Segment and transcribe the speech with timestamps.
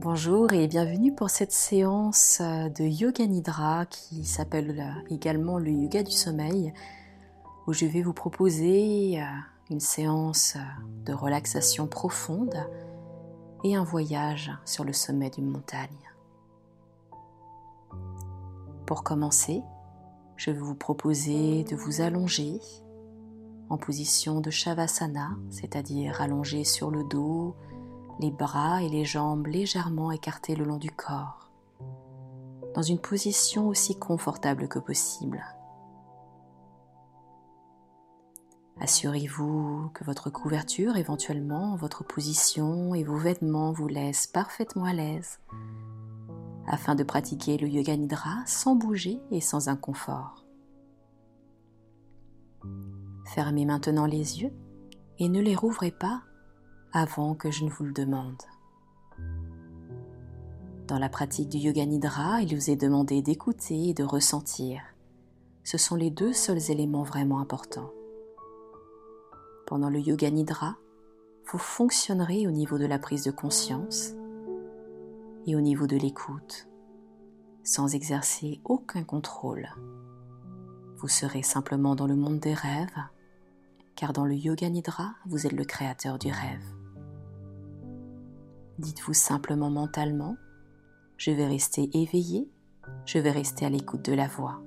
[0.00, 5.72] Bonjour et bienvenue pour cette séance euh, de Yoga Nidra qui s'appelle euh, également le
[5.72, 6.72] Yoga du sommeil
[7.66, 9.24] où je vais vous proposer euh,
[9.70, 10.56] une séance
[11.04, 12.54] de relaxation profonde
[13.64, 15.88] et un voyage sur le sommet d'une montagne.
[18.86, 19.62] Pour commencer,
[20.36, 22.60] je vais vous proposer de vous allonger
[23.68, 27.56] en position de Shavasana, c'est-à-dire allongé sur le dos,
[28.18, 31.50] les bras et les jambes légèrement écartés le long du corps,
[32.74, 35.44] dans une position aussi confortable que possible.
[38.80, 45.40] Assurez-vous que votre couverture, éventuellement votre position et vos vêtements vous laissent parfaitement à l'aise
[46.68, 50.44] afin de pratiquer le yoga nidra sans bouger et sans inconfort.
[53.24, 54.52] Fermez maintenant les yeux
[55.18, 56.22] et ne les rouvrez pas
[56.92, 58.42] avant que je ne vous le demande.
[60.86, 64.80] Dans la pratique du yoga nidra, il vous est demandé d'écouter et de ressentir.
[65.62, 67.90] Ce sont les deux seuls éléments vraiment importants.
[69.66, 70.76] Pendant le yoga nidra,
[71.50, 74.14] vous fonctionnerez au niveau de la prise de conscience
[75.46, 76.68] et au niveau de l'écoute,
[77.64, 79.68] sans exercer aucun contrôle.
[80.96, 83.02] Vous serez simplement dans le monde des rêves,
[83.94, 86.77] car dans le yoga nidra, vous êtes le créateur du rêve.
[88.78, 90.36] Dites-vous simplement mentalement,
[91.16, 92.48] je vais rester éveillé,
[93.06, 94.62] je vais rester à l'écoute de la voix.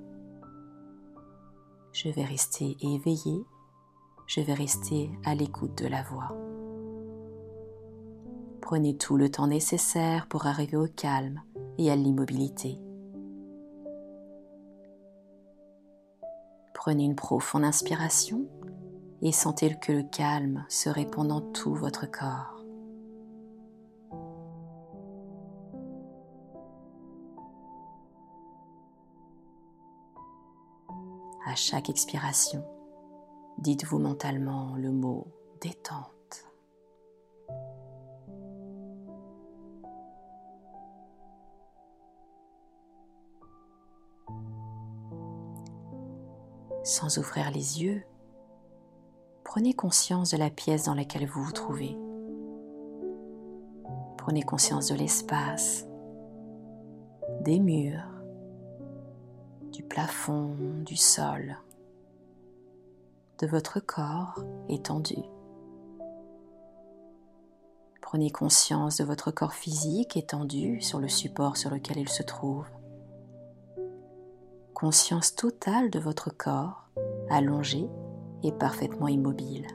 [1.92, 3.42] Je vais rester éveillé,
[4.26, 6.36] je vais rester à l'écoute de la voix.
[8.60, 11.42] Prenez tout le temps nécessaire pour arriver au calme
[11.78, 12.78] et à l'immobilité.
[16.74, 18.46] Prenez une profonde inspiration
[19.22, 22.61] et sentez que le calme se répand dans tout votre corps.
[31.52, 32.64] À chaque expiration,
[33.58, 35.26] dites-vous mentalement le mot
[35.60, 36.46] détente.
[46.82, 48.02] Sans ouvrir les yeux,
[49.44, 51.98] prenez conscience de la pièce dans laquelle vous vous trouvez.
[54.16, 55.86] Prenez conscience de l'espace,
[57.42, 58.21] des murs,
[59.88, 61.58] plafond, du sol,
[63.38, 65.16] de votre corps étendu.
[68.00, 72.66] Prenez conscience de votre corps physique étendu sur le support sur lequel il se trouve.
[74.74, 76.88] Conscience totale de votre corps
[77.30, 77.88] allongé
[78.42, 79.66] et parfaitement immobile.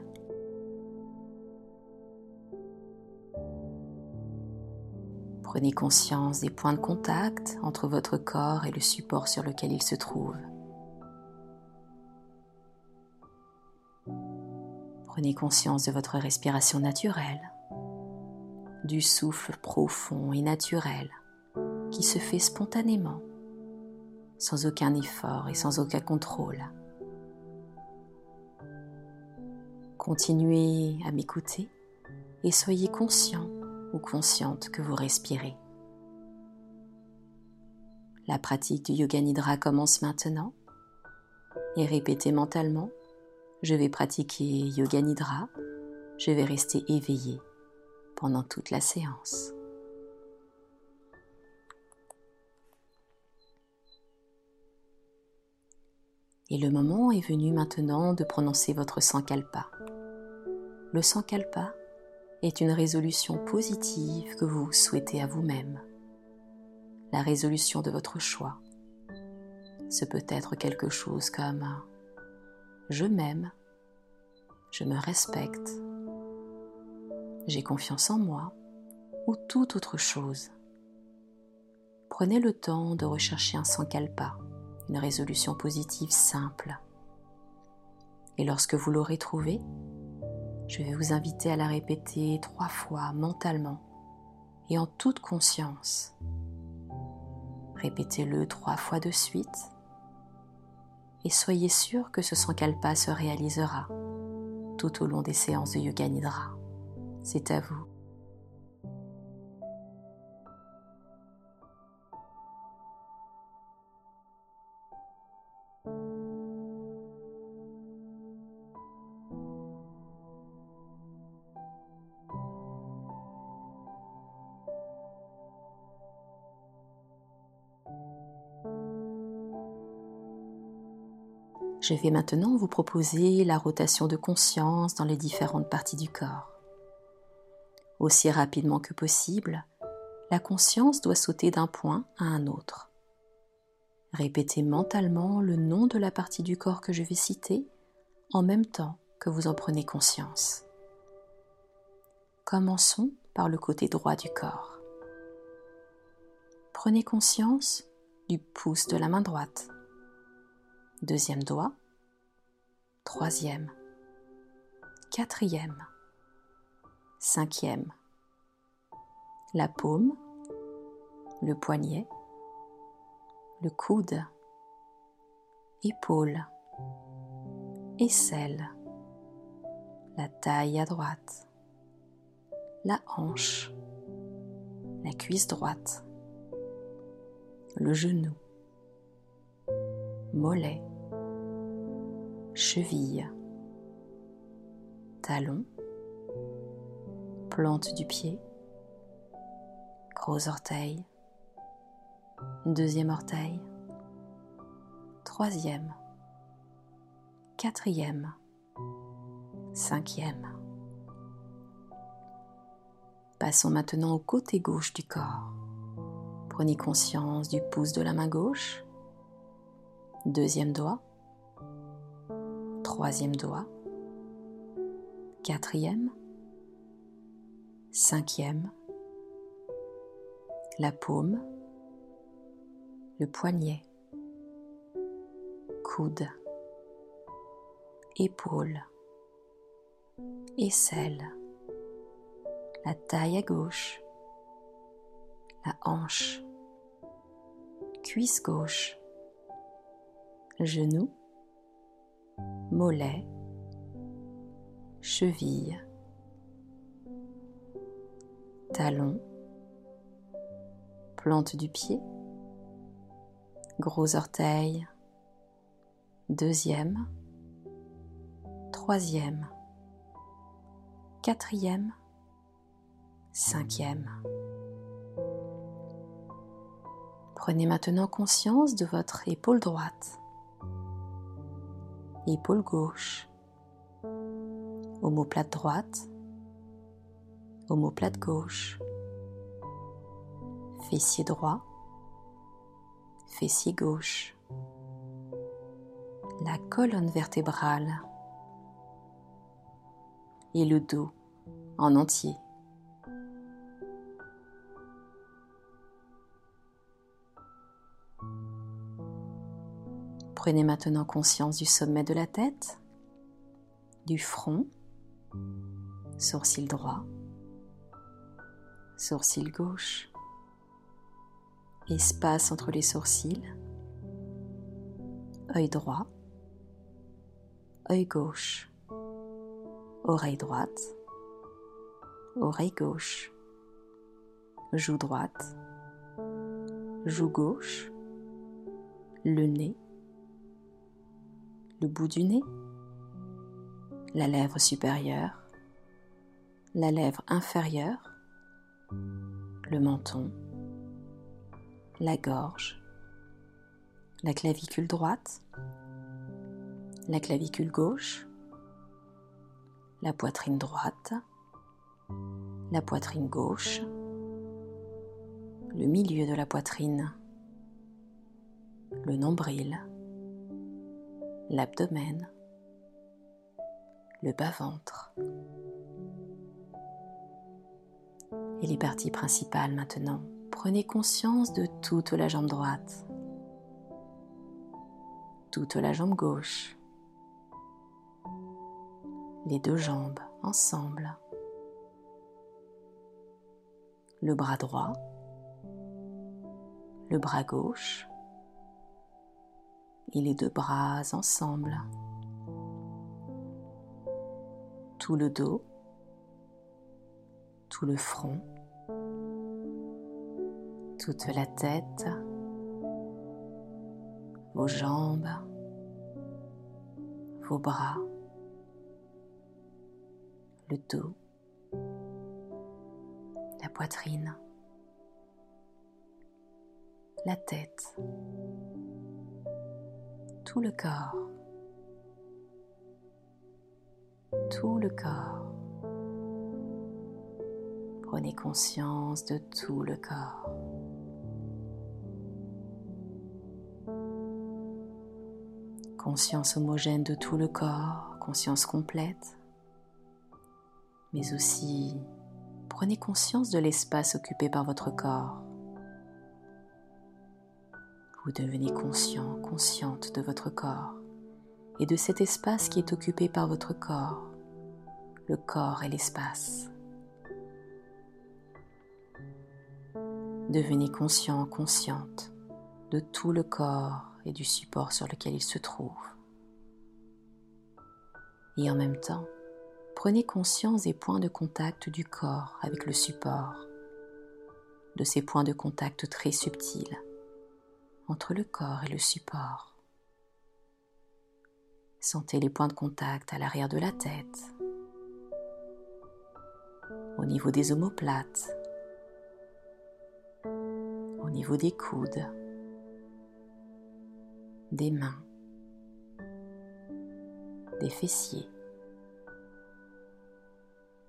[5.48, 9.82] Prenez conscience des points de contact entre votre corps et le support sur lequel il
[9.82, 10.36] se trouve.
[15.06, 17.40] Prenez conscience de votre respiration naturelle,
[18.84, 21.08] du souffle profond et naturel
[21.92, 23.22] qui se fait spontanément,
[24.36, 26.62] sans aucun effort et sans aucun contrôle.
[29.96, 31.70] Continuez à m'écouter
[32.44, 33.48] et soyez conscient
[33.92, 35.56] ou consciente que vous respirez.
[38.26, 40.52] La pratique du Yoga Nidra commence maintenant
[41.76, 42.90] et répétez mentalement
[43.62, 45.48] je vais pratiquer Yoga Nidra,
[46.16, 47.40] je vais rester éveillé
[48.14, 49.52] pendant toute la séance.
[56.50, 59.66] Et le moment est venu maintenant de prononcer votre sankalpa.
[60.92, 61.74] Le sankalpa
[62.42, 65.80] est une résolution positive que vous souhaitez à vous-même.
[67.12, 68.58] La résolution de votre choix.
[69.90, 71.66] Ce peut être quelque chose comme
[72.90, 73.50] je m'aime,
[74.70, 75.70] je me respecte,
[77.46, 78.54] j'ai confiance en moi
[79.26, 80.50] ou toute autre chose.
[82.08, 84.36] Prenez le temps de rechercher un sankalpa,
[84.88, 86.78] une résolution positive simple.
[88.36, 89.60] Et lorsque vous l'aurez trouvé,
[90.68, 93.80] je vais vous inviter à la répéter trois fois mentalement
[94.68, 96.14] et en toute conscience.
[97.76, 99.72] Répétez-le trois fois de suite
[101.24, 103.88] et soyez sûr que ce sankalpa se réalisera
[104.76, 106.50] tout au long des séances de Yoga Nidra.
[107.22, 107.86] C'est à vous.
[131.88, 136.52] Je vais maintenant vous proposer la rotation de conscience dans les différentes parties du corps.
[137.98, 139.64] Aussi rapidement que possible,
[140.30, 142.90] la conscience doit sauter d'un point à un autre.
[144.12, 147.66] Répétez mentalement le nom de la partie du corps que je vais citer
[148.34, 150.66] en même temps que vous en prenez conscience.
[152.44, 154.78] Commençons par le côté droit du corps.
[156.74, 157.84] Prenez conscience
[158.28, 159.68] du pouce de la main droite.
[161.00, 161.72] Deuxième doigt.
[163.08, 163.72] Troisième.
[165.10, 165.82] Quatrième.
[167.18, 167.90] Cinquième.
[169.54, 170.12] La paume.
[171.40, 172.06] Le poignet.
[173.62, 174.22] Le coude.
[175.82, 176.46] Épaule.
[177.98, 178.68] Aisselle.
[180.18, 181.48] La taille à droite
[182.84, 183.72] la hanche,
[185.04, 186.04] la cuisse droite,
[187.76, 188.32] le genou,
[190.32, 190.80] mollet,
[192.58, 193.30] cheville,
[195.22, 195.64] talon,
[197.50, 198.36] plante du pied,
[200.16, 201.04] gros orteil,
[202.66, 203.60] deuxième orteil,
[205.22, 205.94] troisième,
[207.56, 208.32] quatrième,
[209.72, 210.48] cinquième.
[213.38, 215.52] Passons maintenant au côté gauche du corps.
[216.48, 218.84] Prenez conscience du pouce de la main gauche,
[220.26, 221.00] deuxième doigt,
[222.98, 223.64] troisième doigt,
[225.44, 226.10] quatrième,
[227.92, 228.72] cinquième,
[230.80, 231.40] la paume,
[233.20, 233.84] le poignet,
[235.84, 236.26] coude,
[238.16, 238.82] épaule,
[240.58, 241.22] aisselle.
[242.84, 244.02] La taille à gauche,
[245.64, 246.42] la hanche,
[248.02, 248.98] cuisse gauche,
[250.58, 251.12] genou,
[252.70, 253.24] mollet,
[255.00, 255.78] cheville,
[258.72, 259.20] talon,
[261.16, 262.00] plante du pied,
[263.80, 264.86] gros orteil,
[266.28, 267.06] deuxième,
[268.72, 269.48] troisième,
[271.22, 271.92] quatrième,
[273.32, 274.10] cinquième.
[277.34, 280.20] Prenez maintenant conscience de votre épaule droite,
[282.32, 283.28] épaule gauche,
[285.02, 286.08] omoplate droite,
[287.68, 288.78] omoplate gauche,
[290.90, 291.60] fessier droit,
[293.26, 294.36] fessier gauche,
[296.44, 298.02] la colonne vertébrale.
[300.54, 301.10] Et le dos
[301.76, 302.34] en entier.
[310.48, 312.80] Prenez maintenant conscience du sommet de la tête,
[314.06, 314.66] du front,
[316.16, 317.04] sourcil droit,
[318.96, 320.10] sourcil gauche,
[321.90, 323.42] espace entre les sourcils,
[325.54, 326.06] œil droit,
[327.90, 328.72] œil gauche,
[330.04, 330.80] oreille droite,
[332.40, 333.30] oreille gauche,
[334.72, 335.54] joue droite,
[337.04, 337.92] joue gauche,
[339.26, 339.76] le nez,
[341.80, 342.42] le bout du nez,
[344.14, 345.42] la lèvre supérieure,
[346.74, 348.10] la lèvre inférieure,
[348.90, 350.30] le menton,
[352.00, 352.82] la gorge,
[354.24, 355.40] la clavicule droite,
[357.06, 358.26] la clavicule gauche,
[360.02, 361.14] la poitrine droite,
[362.72, 363.82] la poitrine gauche,
[365.74, 367.12] le milieu de la poitrine,
[369.04, 369.78] le nombril,
[371.50, 372.28] l'abdomen,
[374.22, 375.14] le bas-ventre.
[378.60, 380.20] Et les parties principales maintenant.
[380.50, 383.06] Prenez conscience de toute la jambe droite,
[385.50, 386.76] toute la jambe gauche,
[389.46, 391.16] les deux jambes ensemble,
[394.20, 394.94] le bras droit,
[397.08, 398.08] le bras gauche,
[400.12, 401.76] et les deux bras ensemble.
[404.98, 405.62] Tout le dos,
[407.68, 408.40] tout le front,
[410.98, 412.06] toute la tête,
[414.54, 415.28] vos jambes,
[417.48, 417.96] vos bras,
[420.68, 421.14] le dos,
[423.62, 424.36] la poitrine,
[427.24, 427.96] la tête
[430.48, 431.14] tout le corps
[434.50, 435.52] tout le corps.
[438.02, 440.50] Prenez conscience de tout le corps.
[445.98, 449.36] Conscience homogène de tout le corps, conscience complète,
[451.12, 451.96] mais aussi
[452.68, 455.42] prenez conscience de l'espace occupé par votre corps.
[458.34, 460.94] Devenez conscient, consciente de votre corps
[461.80, 464.22] et de cet espace qui est occupé par votre corps,
[465.28, 466.68] le corps et l'espace.
[470.50, 472.30] Devenez conscient, consciente
[472.90, 475.96] de tout le corps et du support sur lequel il se trouve.
[478.58, 479.26] Et en même temps,
[479.96, 483.54] prenez conscience des points de contact du corps avec le support,
[484.96, 486.98] de ces points de contact très subtils
[488.08, 489.74] entre le corps et le support.
[492.00, 494.38] Sentez les points de contact à l'arrière de la tête,
[497.18, 498.50] au niveau des omoplates,
[500.44, 502.24] au niveau des coudes,
[504.72, 505.22] des mains,
[507.80, 508.48] des fessiers,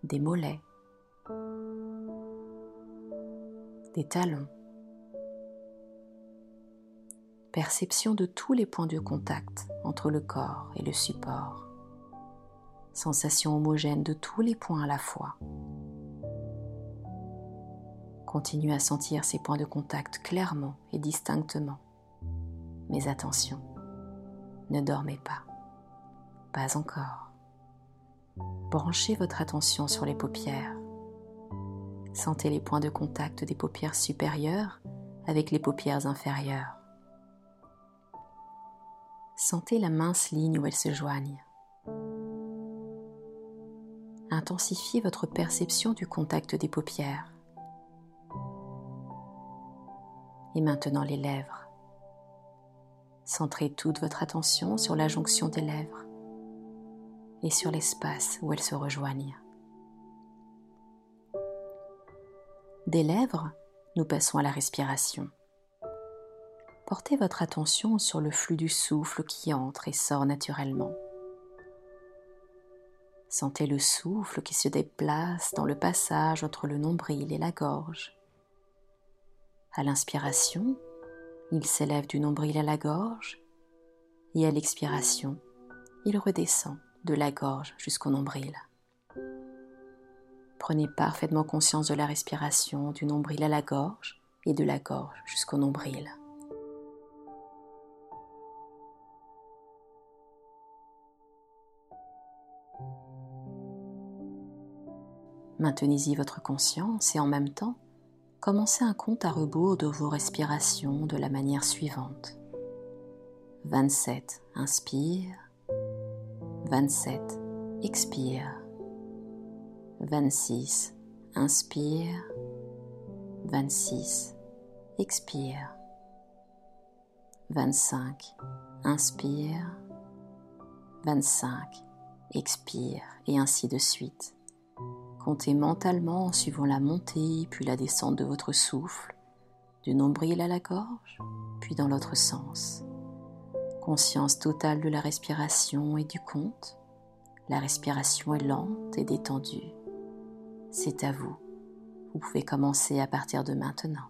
[0.04, 0.60] des mollets,
[3.96, 4.48] des talons.
[7.52, 11.66] Perception de tous les points de contact entre le corps et le support.
[12.94, 15.36] Sensation homogène de tous les points à la fois.
[18.28, 21.80] Continuez à sentir ces points de contact clairement et distinctement.
[22.88, 23.60] Mais attention,
[24.70, 25.42] ne dormez pas.
[26.54, 27.32] Pas encore.
[28.70, 30.76] Branchez votre attention sur les paupières.
[32.14, 34.82] Sentez les points de contact des paupières supérieures
[35.26, 36.79] avec les paupières inférieures.
[39.42, 41.42] Sentez la mince ligne où elles se joignent.
[44.30, 47.32] Intensifiez votre perception du contact des paupières.
[50.56, 51.70] Et maintenant les lèvres.
[53.24, 56.04] Centrez toute votre attention sur la jonction des lèvres
[57.42, 59.38] et sur l'espace où elles se rejoignent.
[62.88, 63.52] Des lèvres,
[63.96, 65.30] nous passons à la respiration.
[66.90, 70.92] Portez votre attention sur le flux du souffle qui entre et sort naturellement.
[73.30, 78.18] Sentez le souffle qui se déplace dans le passage entre le nombril et la gorge.
[79.76, 80.80] À l'inspiration,
[81.52, 83.40] il s'élève du nombril à la gorge
[84.34, 85.38] et à l'expiration,
[86.06, 88.56] il redescend de la gorge jusqu'au nombril.
[90.58, 95.22] Prenez parfaitement conscience de la respiration du nombril à la gorge et de la gorge
[95.28, 96.10] jusqu'au nombril.
[105.60, 107.76] Maintenez-y votre conscience et en même temps,
[108.40, 112.38] commencez un compte à rebours de vos respirations de la manière suivante.
[113.66, 115.36] 27, inspire.
[116.70, 117.22] 27,
[117.84, 118.56] expire.
[120.00, 120.96] 26,
[121.36, 122.24] inspire.
[123.44, 124.36] 26,
[124.98, 125.76] expire.
[127.50, 128.34] 25,
[128.86, 129.76] inspire.
[131.04, 131.84] 25,
[132.34, 134.36] expire et ainsi de suite.
[135.30, 139.16] Comptez mentalement en suivant la montée puis la descente de votre souffle,
[139.84, 141.20] du nombril à la gorge,
[141.62, 142.84] puis dans l'autre sens.
[143.80, 146.80] Conscience totale de la respiration et du compte.
[147.48, 149.72] La respiration est lente et détendue.
[150.72, 151.38] C'est à vous.
[152.12, 154.10] Vous pouvez commencer à partir de maintenant.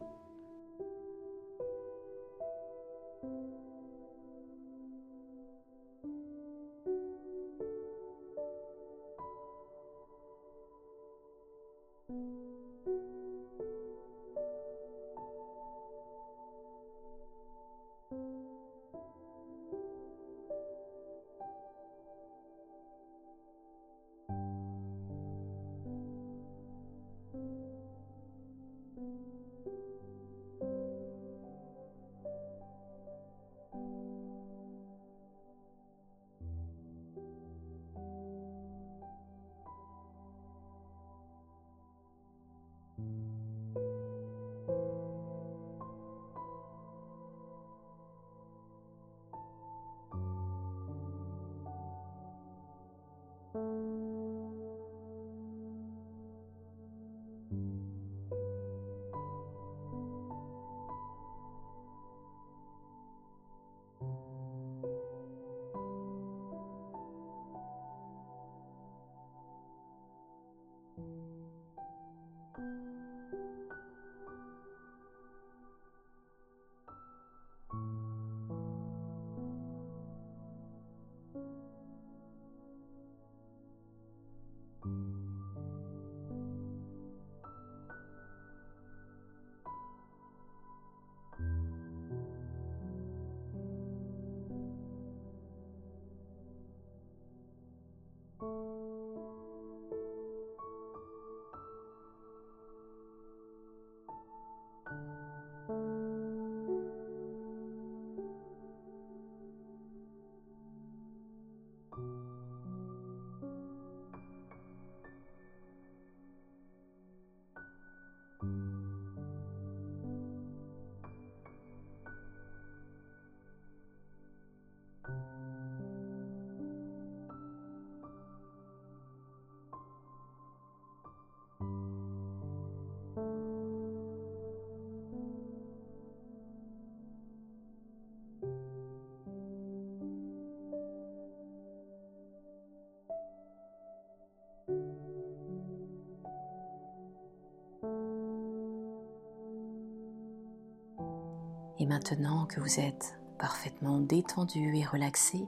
[151.90, 155.48] maintenant que vous êtes parfaitement détendu et relaxé,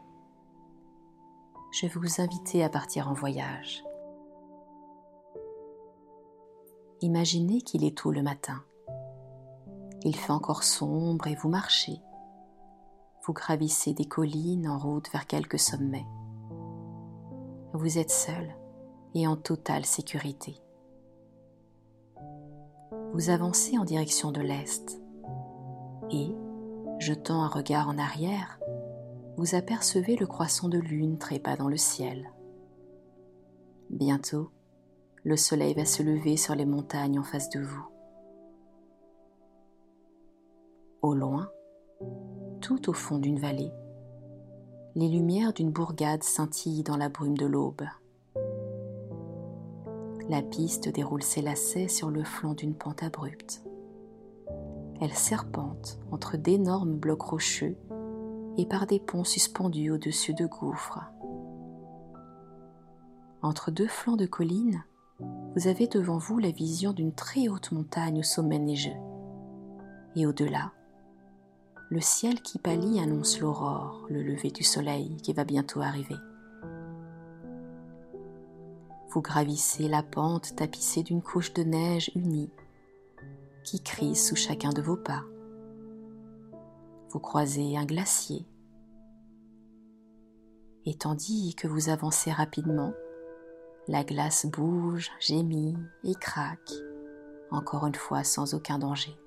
[1.72, 3.84] je vais vous inviter à partir en voyage.
[7.02, 8.64] Imaginez qu'il est tôt le matin.
[10.04, 12.02] Il fait encore sombre et vous marchez.
[13.24, 16.08] Vous gravissez des collines en route vers quelques sommets.
[17.74, 18.56] Vous êtes seul
[19.14, 20.56] et en totale sécurité.
[23.14, 25.01] Vous avancez en direction de l'est
[26.12, 26.36] et,
[27.00, 28.60] jetant un regard en arrière,
[29.38, 32.32] vous apercevez le croissant de lune trépas dans le ciel.
[33.90, 34.52] Bientôt,
[35.24, 37.86] le soleil va se lever sur les montagnes en face de vous.
[41.02, 41.50] Au loin,
[42.62, 43.72] tout au fond d'une vallée,
[44.96, 47.84] les lumières d'une bourgade scintillent dans la brume de l'aube.
[50.30, 53.64] La piste déroule ses lacets sur le flanc d'une pente abrupte.
[55.02, 57.76] Elle serpente entre d'énormes blocs rocheux
[58.58, 61.02] et par des ponts suspendus au-dessus de gouffres.
[63.42, 64.84] Entre deux flancs de collines,
[65.56, 68.96] vous avez devant vous la vision d'une très haute montagne au sommet neigeux.
[70.16, 70.72] Et au-delà,
[71.90, 76.16] le ciel qui pâlit annonce l'aurore, le lever du soleil qui va bientôt arriver.
[79.10, 82.52] Vous gravissez la pente tapissée d'une couche de neige unie
[83.64, 85.24] qui crie sous chacun de vos pas.
[87.10, 88.46] Vous croisez un glacier.
[90.86, 92.94] Et tandis que vous avancez rapidement,
[93.88, 96.72] la glace bouge, gémit et craque,
[97.52, 99.18] encore une fois sans aucun danger.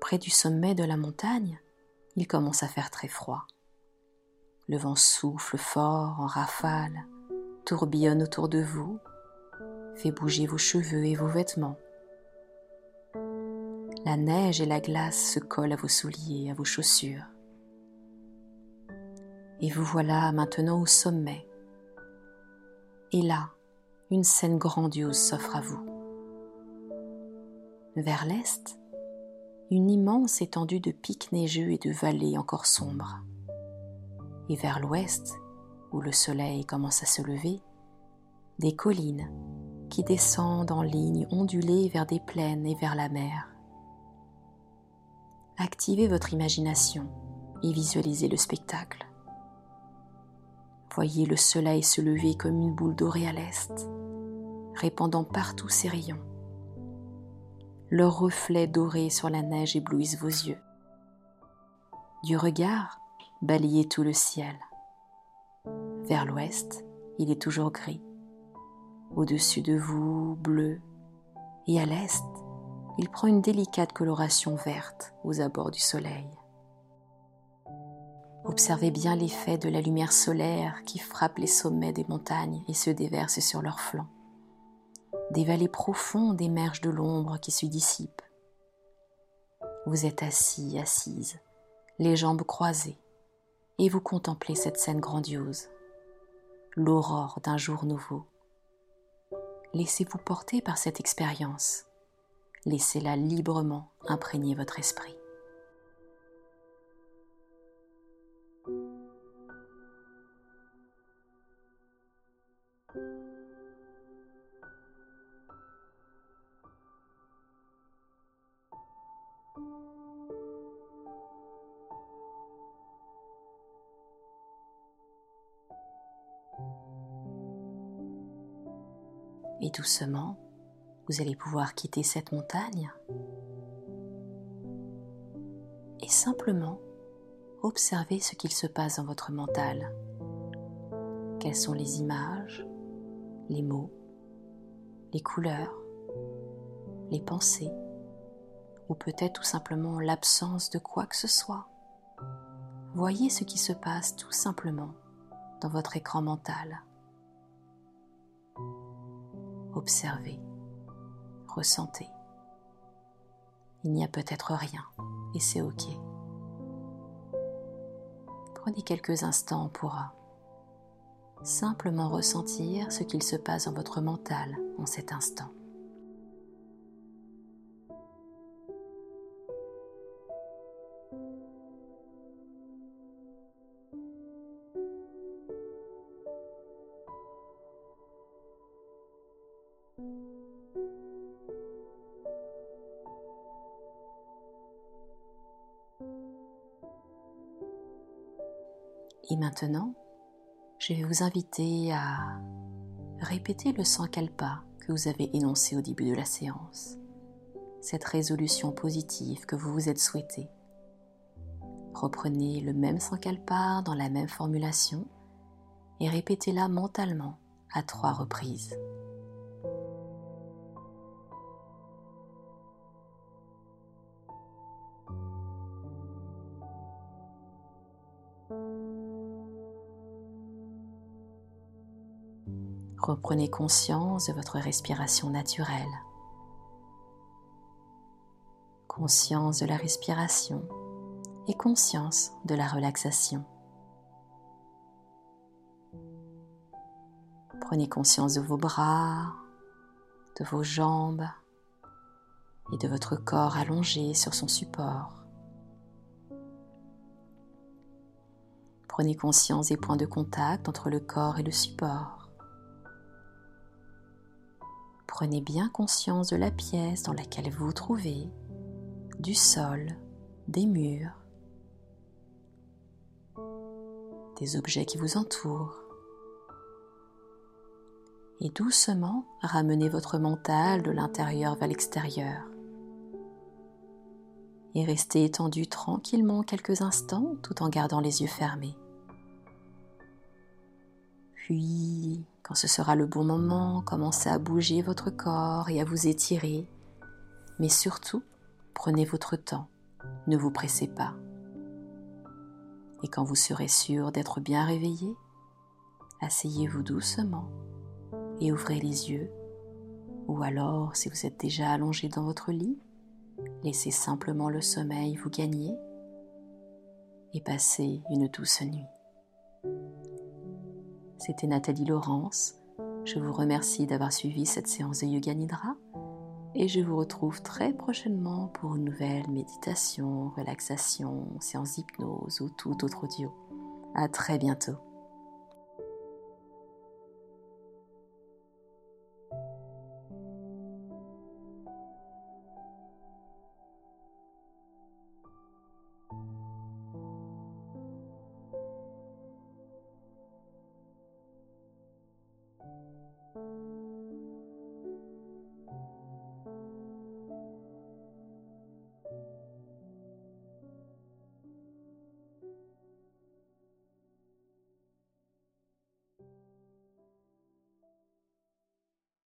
[0.00, 1.60] Près du sommet de la montagne,
[2.16, 3.46] il commence à faire très froid.
[4.68, 7.06] Le vent souffle fort en rafale,
[7.64, 8.98] tourbillonne autour de vous,
[9.94, 11.76] fait bouger vos cheveux et vos vêtements.
[14.08, 17.26] La neige et la glace se collent à vos souliers, à vos chaussures.
[19.60, 21.46] Et vous voilà maintenant au sommet.
[23.12, 23.50] Et là,
[24.10, 25.84] une scène grandiose s'offre à vous.
[27.96, 28.80] Vers l'est,
[29.70, 33.18] une immense étendue de pics neigeux et de vallées encore sombres.
[34.48, 35.36] Et vers l'ouest,
[35.92, 37.60] où le soleil commence à se lever,
[38.58, 39.30] des collines
[39.90, 43.50] qui descendent en ligne ondulée vers des plaines et vers la mer.
[45.60, 47.08] Activez votre imagination
[47.64, 49.04] et visualisez le spectacle.
[50.94, 53.88] Voyez le soleil se lever comme une boule dorée à l'est,
[54.76, 56.20] répandant partout ses rayons.
[57.90, 60.58] Leurs reflets dorés sur la neige éblouissent vos yeux.
[62.22, 63.00] Du regard,
[63.42, 64.54] balayez tout le ciel.
[66.04, 66.84] Vers l'ouest,
[67.18, 68.00] il est toujours gris.
[69.16, 70.80] Au-dessus de vous, bleu.
[71.66, 72.24] Et à l'est,
[72.98, 76.28] il prend une délicate coloration verte aux abords du soleil.
[78.44, 82.90] Observez bien l'effet de la lumière solaire qui frappe les sommets des montagnes et se
[82.90, 84.08] déverse sur leurs flancs.
[85.30, 88.22] Des vallées profondes émergent de l'ombre qui se dissipe.
[89.86, 91.38] Vous êtes assis, assise,
[91.98, 92.98] les jambes croisées,
[93.78, 95.68] et vous contemplez cette scène grandiose
[96.76, 98.24] l'aurore d'un jour nouveau.
[99.74, 101.87] Laissez-vous porter par cette expérience.
[102.68, 105.14] Laissez-la librement imprégner votre esprit.
[129.62, 130.36] Et doucement,
[131.08, 132.92] vous allez pouvoir quitter cette montagne
[136.00, 136.80] et simplement
[137.62, 139.92] observer ce qu'il se passe dans votre mental.
[141.40, 142.66] Quelles sont les images,
[143.48, 143.90] les mots,
[145.12, 145.74] les couleurs,
[147.10, 147.72] les pensées,
[148.88, 151.68] ou peut-être tout simplement l'absence de quoi que ce soit.
[152.94, 154.92] Voyez ce qui se passe tout simplement
[155.60, 156.82] dans votre écran mental
[159.78, 160.38] observez,
[161.48, 162.08] ressentez.
[163.84, 164.84] Il n'y a peut-être rien
[165.34, 165.84] et c'est ok.
[168.54, 169.96] Prenez quelques instants pour
[171.42, 175.50] simplement ressentir ce qu'il se passe dans votre mental en cet instant.
[199.30, 199.94] Et maintenant,
[200.78, 202.40] je vais vous inviter à
[203.20, 206.96] répéter le sankalpa que vous avez énoncé au début de la séance,
[207.82, 210.48] cette résolution positive que vous vous êtes souhaité.
[211.92, 215.06] Reprenez le même sankalpa dans la même formulation
[216.00, 217.38] et répétez-la mentalement
[217.74, 218.78] à trois reprises.
[233.00, 235.86] Reprenez conscience de votre respiration naturelle.
[238.88, 240.62] Conscience de la respiration
[241.46, 243.44] et conscience de la relaxation.
[247.60, 249.34] Prenez conscience de vos bras,
[250.40, 251.26] de vos jambes
[252.72, 255.22] et de votre corps allongé sur son support.
[258.88, 262.17] Prenez conscience des points de contact entre le corps et le support.
[265.08, 268.28] Prenez bien conscience de la pièce dans laquelle vous vous trouvez,
[269.18, 269.96] du sol,
[270.46, 271.24] des murs,
[274.38, 275.74] des objets qui vous entourent.
[278.40, 282.44] Et doucement ramenez votre mental de l'intérieur vers l'extérieur.
[284.74, 288.76] Et restez étendu tranquillement quelques instants tout en gardant les yeux fermés.
[291.34, 296.06] Puis, quand ce sera le bon moment, commencez à bouger votre corps et à vous
[296.06, 296.66] étirer.
[297.58, 298.22] Mais surtout,
[298.72, 299.68] prenez votre temps,
[300.26, 301.12] ne vous pressez pas.
[303.02, 305.14] Et quand vous serez sûr d'être bien réveillé,
[306.22, 307.50] asseyez-vous doucement
[308.40, 309.30] et ouvrez les yeux.
[310.26, 312.78] Ou alors, si vous êtes déjà allongé dans votre lit,
[313.62, 315.76] laissez simplement le sommeil vous gagner
[317.34, 318.86] et passez une douce nuit.
[321.18, 322.54] C'était Nathalie Laurence.
[323.04, 325.74] Je vous remercie d'avoir suivi cette séance de Yoga Nidra
[326.54, 332.84] et je vous retrouve très prochainement pour une nouvelle méditation, relaxation, séance d'hypnose ou tout
[332.84, 333.32] autre audio.
[333.96, 334.76] À très bientôt.